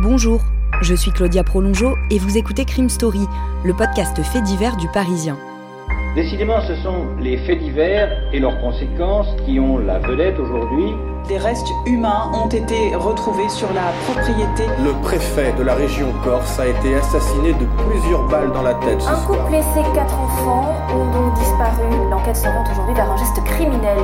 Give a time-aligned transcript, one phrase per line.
[0.00, 0.40] Bonjour,
[0.80, 3.26] je suis Claudia Prolongeau et vous écoutez Crime Story,
[3.64, 5.36] le podcast fait divers du Parisien.
[6.14, 10.94] Décidément, ce sont les faits divers et leurs conséquences qui ont la vedette aujourd'hui.
[11.28, 14.64] Des restes humains ont été retrouvés sur la propriété.
[14.82, 19.00] Le préfet de la région Corse a été assassiné de plusieurs balles dans la tête.
[19.02, 19.26] Ce Un soir.
[19.26, 22.08] couple et ses quatre enfants ont donc disparu.
[22.10, 23.98] L'enquête se rend aujourd'hui vers un geste criminel.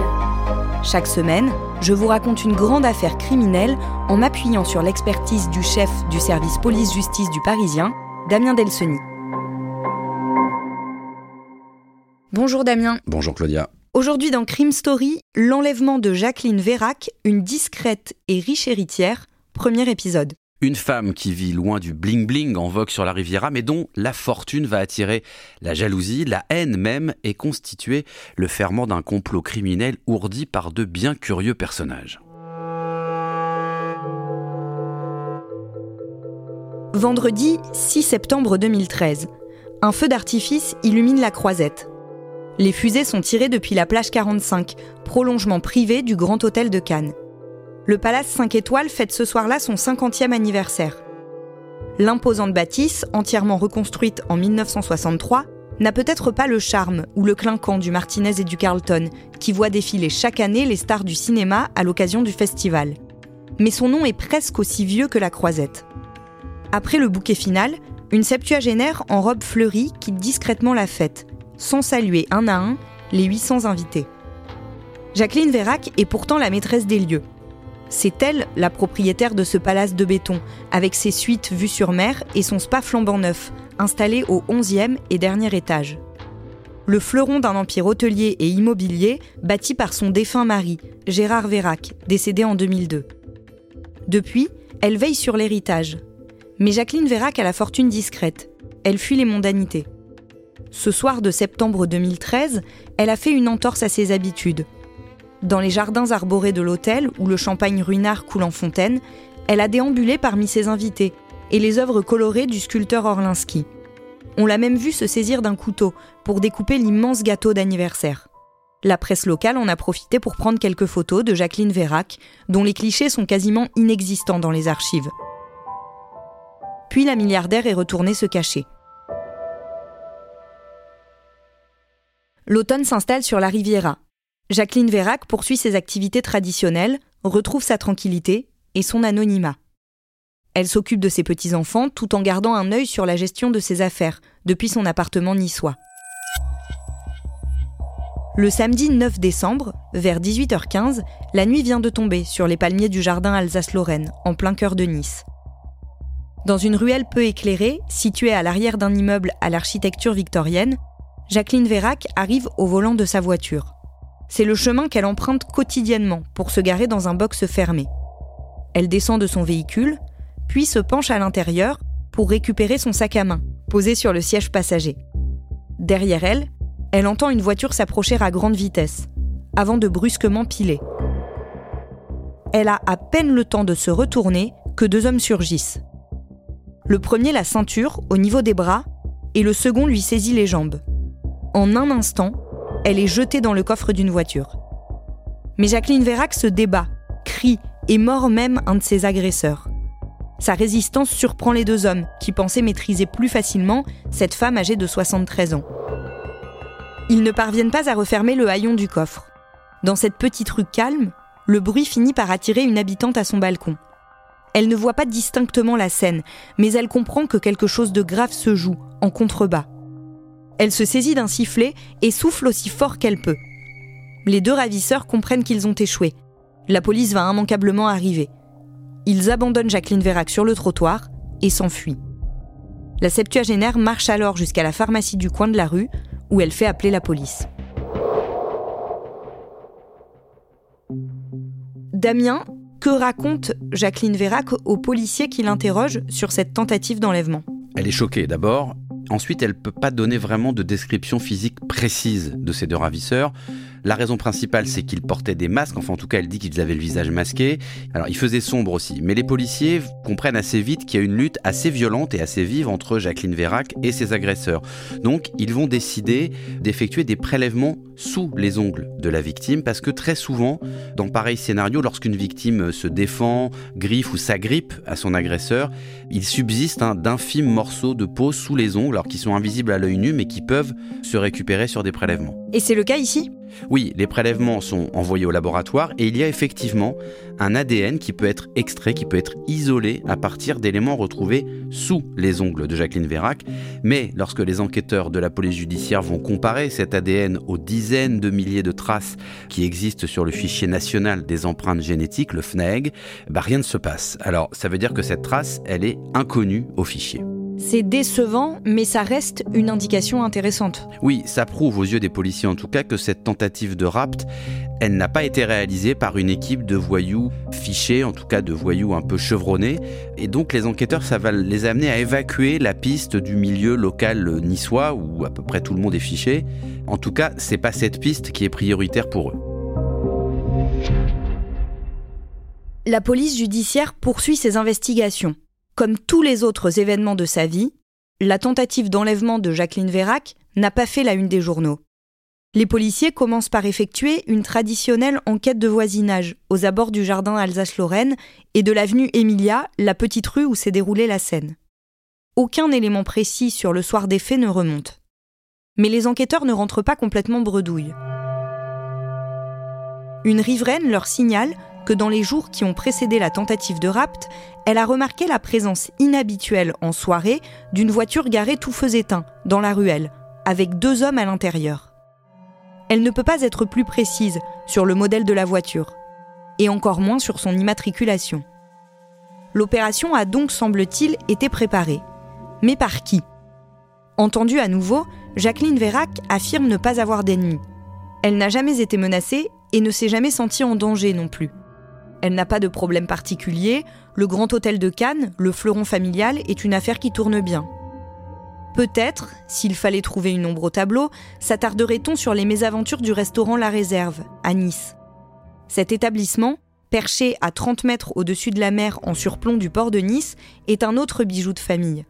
[0.85, 5.89] Chaque semaine, je vous raconte une grande affaire criminelle en m'appuyant sur l'expertise du chef
[6.11, 7.95] du service police-justice du Parisien,
[8.29, 8.99] Damien Delseny.
[12.33, 12.99] Bonjour Damien.
[13.07, 13.71] Bonjour Claudia.
[13.95, 20.35] Aujourd'hui dans Crime Story, l'enlèvement de Jacqueline Vérac, une discrète et riche héritière, premier épisode.
[20.65, 24.15] Une femme qui vit loin du bling-bling en vogue sur la Riviera, mais dont la
[24.15, 25.23] fortune va attirer
[25.61, 28.07] la jalousie, la haine même, et constituer
[28.39, 32.19] le ferment d'un complot criminel ourdi par de bien curieux personnages.
[36.95, 39.29] Vendredi 6 septembre 2013.
[39.83, 41.91] Un feu d'artifice illumine la croisette.
[42.59, 47.13] Les fusées sont tirées depuis la plage 45, prolongement privé du Grand Hôtel de Cannes.
[47.87, 51.03] Le Palace 5 étoiles fête ce soir-là son 50e anniversaire.
[51.99, 55.45] L'imposante bâtisse, entièrement reconstruite en 1963,
[55.81, 59.69] n'a peut-être pas le charme ou le clinquant du Martinez et du Carlton, qui voient
[59.69, 62.95] défiler chaque année les stars du cinéma à l'occasion du festival.
[63.61, 65.85] Mais son nom est presque aussi vieux que la croisette.
[66.73, 67.75] Après le bouquet final,
[68.13, 71.27] une septuagénaire en robe fleurie quitte discrètement la fête,
[71.59, 72.79] sans saluer un à un
[73.13, 74.07] les 800 invités.
[75.15, 77.23] Jacqueline Vérac est pourtant la maîtresse des lieux.
[77.89, 80.41] C'est elle la propriétaire de ce palace de béton,
[80.71, 85.19] avec ses suites vues sur mer et son spa flambant neuf, installé au 11e et
[85.19, 85.99] dernier étage.
[86.87, 92.45] Le fleuron d'un empire hôtelier et immobilier bâti par son défunt mari, Gérard Vérac, décédé
[92.45, 93.07] en 2002.
[94.07, 94.49] Depuis,
[94.83, 95.99] elle veille sur l'héritage.
[96.59, 98.51] Mais Jacqueline Vérac a la fortune discrète.
[98.85, 99.87] Elle fuit les mondanités.
[100.71, 102.61] Ce soir de septembre 2013,
[102.99, 104.67] elle a fait une entorse à ses habitudes.
[105.45, 109.01] Dans les jardins arborés de l'hôtel, où le champagne ruinard coule en fontaine,
[109.47, 111.13] elle a déambulé parmi ses invités
[111.51, 113.67] et les œuvres colorées du sculpteur Orlinski.
[114.39, 115.93] On l'a même vu se saisir d'un couteau
[116.25, 118.29] pour découper l'immense gâteau d'anniversaire.
[118.83, 122.19] La presse locale en a profité pour prendre quelques photos de Jacqueline Vérac,
[122.49, 125.11] dont les clichés sont quasiment inexistants dans les archives.
[126.89, 128.65] Puis la milliardaire est retournée se cacher.
[132.47, 133.99] L'automne s'installe sur la Riviera.
[134.51, 139.57] Jacqueline Vérac poursuit ses activités traditionnelles, retrouve sa tranquillité et son anonymat.
[140.53, 143.81] Elle s'occupe de ses petits-enfants tout en gardant un œil sur la gestion de ses
[143.81, 145.77] affaires, depuis son appartement niçois.
[148.37, 153.01] Le samedi 9 décembre, vers 18h15, la nuit vient de tomber sur les palmiers du
[153.01, 155.25] jardin Alsace-Lorraine, en plein cœur de Nice.
[156.45, 160.77] Dans une ruelle peu éclairée, située à l'arrière d'un immeuble à l'architecture victorienne,
[161.31, 163.74] Jacqueline Vérac arrive au volant de sa voiture.
[164.29, 167.87] C'est le chemin qu'elle emprunte quotidiennement pour se garer dans un box fermé.
[168.75, 169.99] Elle descend de son véhicule,
[170.49, 171.79] puis se penche à l'intérieur
[172.13, 173.41] pour récupérer son sac à main,
[173.71, 174.97] posé sur le siège passager.
[175.79, 176.49] Derrière elle,
[176.93, 179.09] elle entend une voiture s'approcher à grande vitesse,
[179.57, 180.81] avant de brusquement piler.
[182.53, 185.81] Elle a à peine le temps de se retourner que deux hommes surgissent.
[186.87, 188.85] Le premier la ceinture au niveau des bras
[189.35, 190.81] et le second lui saisit les jambes.
[191.55, 192.33] En un instant,
[192.85, 194.59] elle est jetée dans le coffre d'une voiture.
[195.59, 196.87] Mais Jacqueline Vérac se débat,
[197.25, 197.59] crie
[197.89, 199.69] et mord même un de ses agresseurs.
[200.39, 204.87] Sa résistance surprend les deux hommes, qui pensaient maîtriser plus facilement cette femme âgée de
[204.87, 205.65] 73 ans.
[207.09, 209.27] Ils ne parviennent pas à refermer le haillon du coffre.
[209.83, 211.13] Dans cette petite rue calme,
[211.47, 213.77] le bruit finit par attirer une habitante à son balcon.
[214.55, 216.23] Elle ne voit pas distinctement la scène,
[216.59, 219.67] mais elle comprend que quelque chose de grave se joue, en contrebas.
[220.59, 223.37] Elle se saisit d'un sifflet et souffle aussi fort qu'elle peut.
[224.27, 226.13] Les deux ravisseurs comprennent qu'ils ont échoué.
[226.69, 228.29] La police va immanquablement arriver.
[229.07, 231.09] Ils abandonnent Jacqueline Vérac sur le trottoir
[231.43, 231.99] et s'enfuient.
[233.03, 235.89] La septuagénaire marche alors jusqu'à la pharmacie du coin de la rue,
[236.31, 237.47] où elle fait appeler la police.
[241.93, 242.45] Damien,
[242.81, 247.43] Que raconte Jacqueline Vérac aux policiers qui l'interrogent sur cette tentative d'enlèvement?
[247.77, 248.75] Elle est choquée d'abord.
[249.11, 253.33] Ensuite, elle ne peut pas donner vraiment de description physique précise de ces deux ravisseurs.
[253.85, 255.77] La raison principale, c'est qu'ils portaient des masques.
[255.77, 257.59] Enfin, en tout cas, elle dit qu'ils avaient le visage masqué.
[257.93, 259.01] Alors, il faisait sombre aussi.
[259.03, 262.45] Mais les policiers comprennent assez vite qu'il y a une lutte assez violente et assez
[262.45, 264.63] vive entre Jacqueline Vérac et ses agresseurs.
[265.03, 266.31] Donc, ils vont décider
[266.63, 270.59] d'effectuer des prélèvements sous les ongles de la victime parce que très souvent,
[270.97, 275.71] dans pareil scénario, lorsqu'une victime se défend, griffe ou s'agrippe à son agresseur,
[276.11, 279.99] il subsiste d'infimes morceaux de peau sous les ongles, alors qui sont invisibles à l'œil
[279.99, 280.73] nu, mais qui peuvent
[281.03, 282.35] se récupérer sur des prélèvements.
[282.53, 283.31] Et c'est le cas ici?
[283.71, 286.97] Oui, les prélèvements sont envoyés au laboratoire et il y a effectivement
[287.39, 292.03] un ADN qui peut être extrait, qui peut être isolé à partir d'éléments retrouvés sous
[292.17, 293.43] les ongles de Jacqueline Vérac.
[293.83, 298.31] Mais lorsque les enquêteurs de la police judiciaire vont comparer cet ADN aux dizaines de
[298.31, 299.17] milliers de traces
[299.49, 302.93] qui existent sur le fichier national des empreintes génétiques, le FNEG,
[303.29, 304.19] bah rien ne se passe.
[304.21, 307.34] Alors ça veut dire que cette trace, elle est inconnue au fichier.
[307.57, 310.89] C'est décevant, mais ça reste une indication intéressante.
[311.03, 314.27] Oui, ça prouve aux yeux des policiers en tout cas que cette tentative de rapt,
[314.81, 318.53] elle n'a pas été réalisée par une équipe de voyous fichés, en tout cas de
[318.53, 319.79] voyous un peu chevronnés.
[320.19, 324.41] Et donc les enquêteurs, ça va les amener à évacuer la piste du milieu local
[324.43, 326.45] niçois, où à peu près tout le monde est fiché.
[326.87, 329.55] En tout cas, c'est pas cette piste qui est prioritaire pour eux.
[332.87, 335.35] La police judiciaire poursuit ses investigations.
[335.75, 337.73] Comme tous les autres événements de sa vie,
[338.21, 341.81] la tentative d'enlèvement de Jacqueline Vérac n'a pas fait la une des journaux.
[342.55, 348.15] Les policiers commencent par effectuer une traditionnelle enquête de voisinage aux abords du jardin Alsace-Lorraine
[348.55, 351.57] et de l'avenue Emilia, la petite rue où s'est déroulée la scène.
[352.37, 355.01] Aucun élément précis sur le soir des faits ne remonte.
[355.77, 357.93] Mais les enquêteurs ne rentrent pas complètement bredouille.
[360.25, 364.29] Une riveraine leur signale que dans les jours qui ont précédé la tentative de rapt,
[364.67, 367.41] elle a remarqué la présence inhabituelle en soirée
[367.73, 370.11] d'une voiture garée tout feu éteint, dans la ruelle,
[370.45, 371.93] avec deux hommes à l'intérieur.
[372.89, 375.95] Elle ne peut pas être plus précise sur le modèle de la voiture,
[376.59, 378.43] et encore moins sur son immatriculation.
[379.53, 382.03] L'opération a donc, semble-t-il, été préparée.
[382.63, 383.21] Mais par qui?
[384.17, 385.07] Entendue à nouveau,
[385.37, 387.61] Jacqueline Vérac affirme ne pas avoir d'ennemis.
[388.23, 391.51] Elle n'a jamais été menacée et ne s'est jamais sentie en danger non plus.
[392.25, 393.85] Elle n'a pas de problème particulier,
[394.15, 397.67] le Grand Hôtel de Cannes, le fleuron familial, est une affaire qui tourne bien.
[398.75, 403.69] Peut-être, s'il fallait trouver une ombre au tableau, s'attarderait-on sur les mésaventures du restaurant La
[403.69, 404.97] Réserve, à Nice.
[405.69, 406.57] Cet établissement,
[406.89, 410.37] perché à 30 mètres au-dessus de la mer en surplomb du port de Nice,
[410.67, 412.07] est un autre bijou de famille,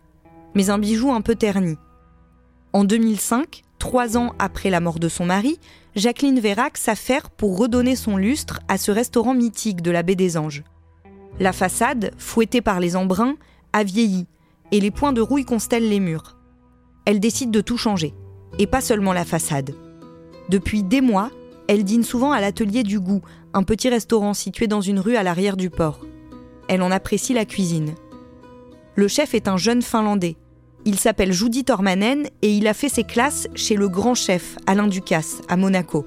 [0.54, 1.74] mais un bijou un peu terni.
[2.72, 5.58] En 2005, trois ans après la mort de son mari,
[5.96, 10.36] Jacqueline Vérac s'affaire pour redonner son lustre à ce restaurant mythique de la baie des
[10.36, 10.64] Anges.
[11.38, 13.36] La façade, fouettée par les embruns,
[13.72, 14.26] a vieilli
[14.72, 16.36] et les points de rouille constellent les murs.
[17.04, 18.12] Elle décide de tout changer,
[18.58, 19.74] et pas seulement la façade.
[20.48, 21.30] Depuis des mois,
[21.68, 25.22] elle dîne souvent à l'atelier du goût, un petit restaurant situé dans une rue à
[25.22, 26.00] l'arrière du port.
[26.68, 27.94] Elle en apprécie la cuisine.
[28.96, 30.36] Le chef est un jeune Finlandais,
[30.84, 34.86] il s'appelle Judith Tormanen et il a fait ses classes chez le grand chef Alain
[34.86, 36.06] Ducasse à Monaco.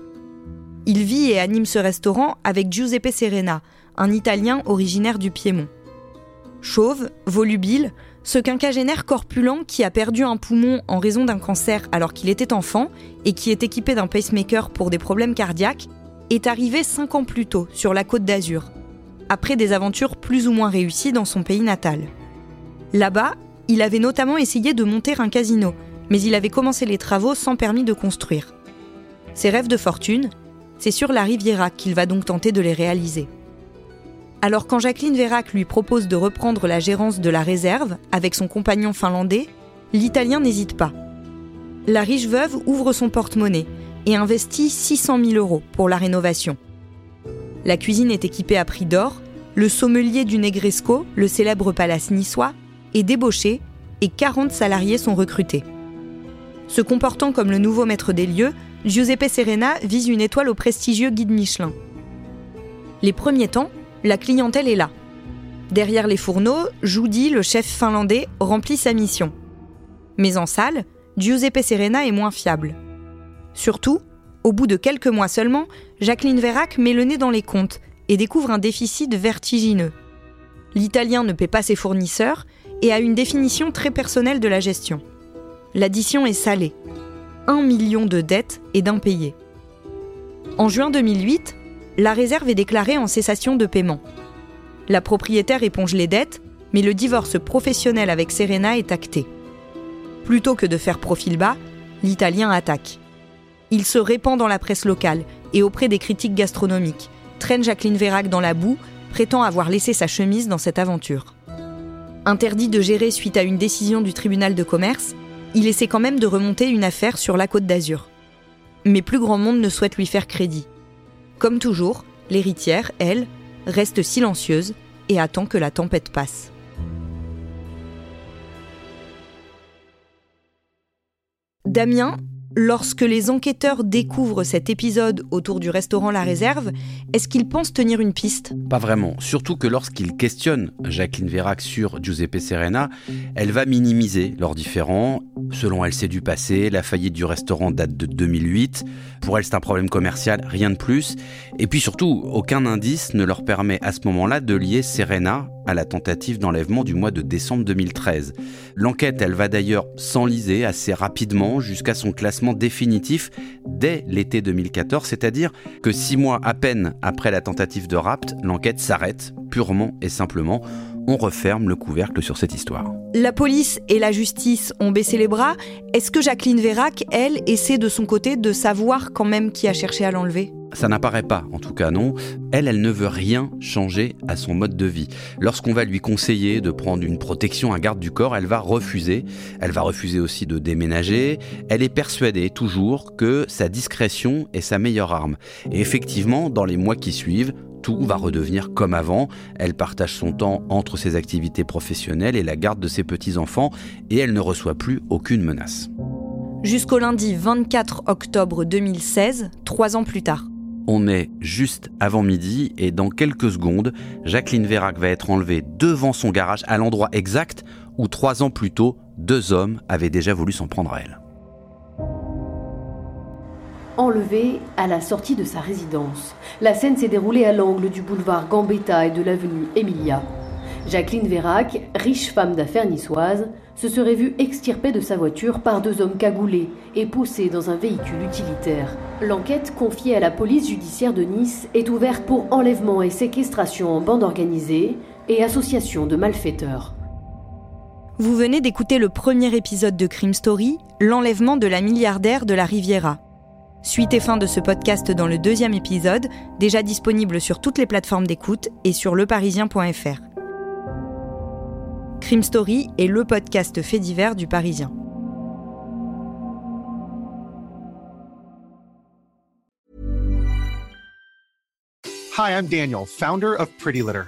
[0.86, 3.62] Il vit et anime ce restaurant avec Giuseppe Serena,
[3.98, 5.68] un Italien originaire du Piémont.
[6.62, 7.92] Chauve, volubile,
[8.24, 12.54] ce quinquagénaire corpulent qui a perdu un poumon en raison d'un cancer alors qu'il était
[12.54, 12.90] enfant
[13.26, 15.88] et qui est équipé d'un pacemaker pour des problèmes cardiaques,
[16.30, 18.72] est arrivé cinq ans plus tôt sur la côte d'Azur,
[19.30, 22.02] après des aventures plus ou moins réussies dans son pays natal.
[22.94, 23.36] Là-bas,
[23.68, 25.74] il avait notamment essayé de monter un casino,
[26.10, 28.54] mais il avait commencé les travaux sans permis de construire.
[29.34, 30.30] Ses rêves de fortune,
[30.78, 33.28] c'est sur la Riviera qu'il va donc tenter de les réaliser.
[34.42, 38.48] Alors quand Jacqueline Vérac lui propose de reprendre la gérance de la réserve avec son
[38.48, 39.48] compagnon finlandais,
[39.94, 40.94] l'Italien n'hésite pas.
[41.88, 43.66] La riche veuve ouvre son porte-monnaie
[44.06, 46.56] et investit 600 000 euros pour la rénovation.
[47.66, 49.22] La cuisine est équipée à prix d'or,
[49.56, 52.54] le sommelier du Negresco, le célèbre palace niçois,
[52.94, 53.62] est débauché
[54.02, 55.64] et 40 salariés sont recrutés.
[56.68, 58.54] Se comportant comme le nouveau maître des lieux,
[58.86, 61.72] Giuseppe Serena vise une étoile au prestigieux guide Michelin.
[63.02, 63.70] Les premiers temps,
[64.04, 64.90] la clientèle est là.
[65.72, 69.32] Derrière les fourneaux, Judy, le chef finlandais, remplit sa mission.
[70.18, 70.86] Mais en salle,
[71.18, 72.76] Giuseppe Serena est moins fiable.
[73.54, 74.00] Surtout,
[74.44, 75.68] au bout de quelques mois seulement,
[76.00, 79.92] Jacqueline Vérac met le nez dans les comptes et découvre un déficit vertigineux.
[80.76, 82.46] L'Italien ne paie pas ses fournisseurs
[82.82, 85.02] et a une définition très personnelle de la gestion.
[85.74, 86.74] L'addition est salée.
[87.48, 89.36] Un million de dettes et d'impayés.
[90.58, 91.56] En juin 2008,
[91.98, 94.02] la réserve est déclarée en cessation de paiement.
[94.88, 96.42] La propriétaire éponge les dettes,
[96.74, 99.26] mais le divorce professionnel avec Serena est acté.
[100.26, 101.58] Plutôt que de faire profil bas,
[102.04, 103.00] l'Italien attaque.
[103.72, 108.30] Il se répand dans la presse locale et auprès des critiques gastronomiques, traîne Jacqueline Vérac
[108.30, 108.78] dans la boue,
[109.12, 111.37] prétend avoir laissé sa chemise dans cette aventure.
[112.28, 115.16] Interdit de gérer suite à une décision du tribunal de commerce,
[115.56, 118.10] il essaie quand même de remonter une affaire sur la côte d'Azur.
[118.84, 120.68] Mais plus grand monde ne souhaite lui faire crédit.
[121.40, 123.28] Comme toujours, l'héritière, elle,
[123.66, 124.74] reste silencieuse
[125.08, 126.52] et attend que la tempête passe.
[131.64, 132.18] Damien,
[132.58, 136.72] lorsque les enquêteurs découvrent cet épisode autour du restaurant La Réserve,
[137.14, 138.56] est-ce qu'ils pensent tenir une piste?
[138.68, 142.90] Pas vraiment, surtout que lorsqu'ils questionnent Jacqueline Vérac sur Giuseppe Serena,
[143.36, 145.22] elle va minimiser leurs différends.
[145.52, 148.84] Selon elle, c'est du passé, la faillite du restaurant date de 2008.
[149.22, 151.16] Pour elle, c'est un problème commercial, rien de plus.
[151.60, 155.74] Et puis surtout, aucun indice ne leur permet à ce moment-là de lier Serena à
[155.74, 158.34] la tentative d'enlèvement du mois de décembre 2013.
[158.76, 163.30] L'enquête, elle va d'ailleurs s'enliser assez rapidement jusqu'à son classement définitif
[163.68, 165.52] dès l'été 2014, c'est-à-dire
[165.84, 170.62] que six mois à peine après la tentative de rapt, l'enquête s'arrête purement et simplement.
[171.10, 172.92] On referme le couvercle sur cette histoire.
[173.16, 175.56] La police et la justice ont baissé les bras.
[175.94, 179.74] Est-ce que Jacqueline Vérac, elle, essaie de son côté de savoir quand même qui a
[179.74, 180.52] cherché à l'enlever?
[180.74, 182.14] Ça n'apparaît pas, en tout cas non.
[182.52, 185.08] Elle, elle ne veut rien changer à son mode de vie.
[185.40, 189.24] Lorsqu'on va lui conseiller de prendre une protection, un garde du corps, elle va refuser.
[189.62, 191.40] Elle va refuser aussi de déménager.
[191.70, 195.38] Elle est persuadée toujours que sa discrétion est sa meilleure arme.
[195.72, 199.28] Et effectivement, dans les mois qui suivent, tout va redevenir comme avant.
[199.56, 203.72] Elle partage son temps entre ses activités professionnelles et la garde de ses petits-enfants
[204.10, 205.90] et elle ne reçoit plus aucune menace.
[206.64, 210.46] Jusqu'au lundi 24 octobre 2016, trois ans plus tard.
[210.88, 213.94] On est juste avant midi et dans quelques secondes,
[214.24, 217.64] Jacqueline Vérac va être enlevée devant son garage à l'endroit exact
[217.98, 221.20] où trois ans plus tôt, deux hommes avaient déjà voulu s'en prendre à elle.
[223.98, 226.36] Enlevée à la sortie de sa résidence.
[226.62, 230.22] La scène s'est déroulée à l'angle du boulevard Gambetta et de l'avenue Emilia.
[230.88, 236.00] Jacqueline Vérac, riche femme d'affaires niçoise, se serait vue extirpée de sa voiture par deux
[236.00, 238.96] hommes cagoulés et poussée dans un véhicule utilitaire.
[239.20, 244.00] L'enquête confiée à la police judiciaire de Nice est ouverte pour enlèvement et séquestration en
[244.00, 244.96] bande organisée
[245.28, 246.94] et association de malfaiteurs.
[248.20, 252.66] Vous venez d'écouter le premier épisode de Crime Story, l'enlèvement de la milliardaire de la
[252.66, 253.20] Riviera.
[253.84, 256.28] Suite et fin de ce podcast dans le deuxième épisode,
[256.60, 260.22] déjà disponible sur toutes les plateformes d'écoute et sur leparisien.fr.
[262.20, 264.92] Crime Story est le podcast fait divers du Parisien.
[272.38, 274.28] Hi, I'm Daniel, founder of Pretty Litter.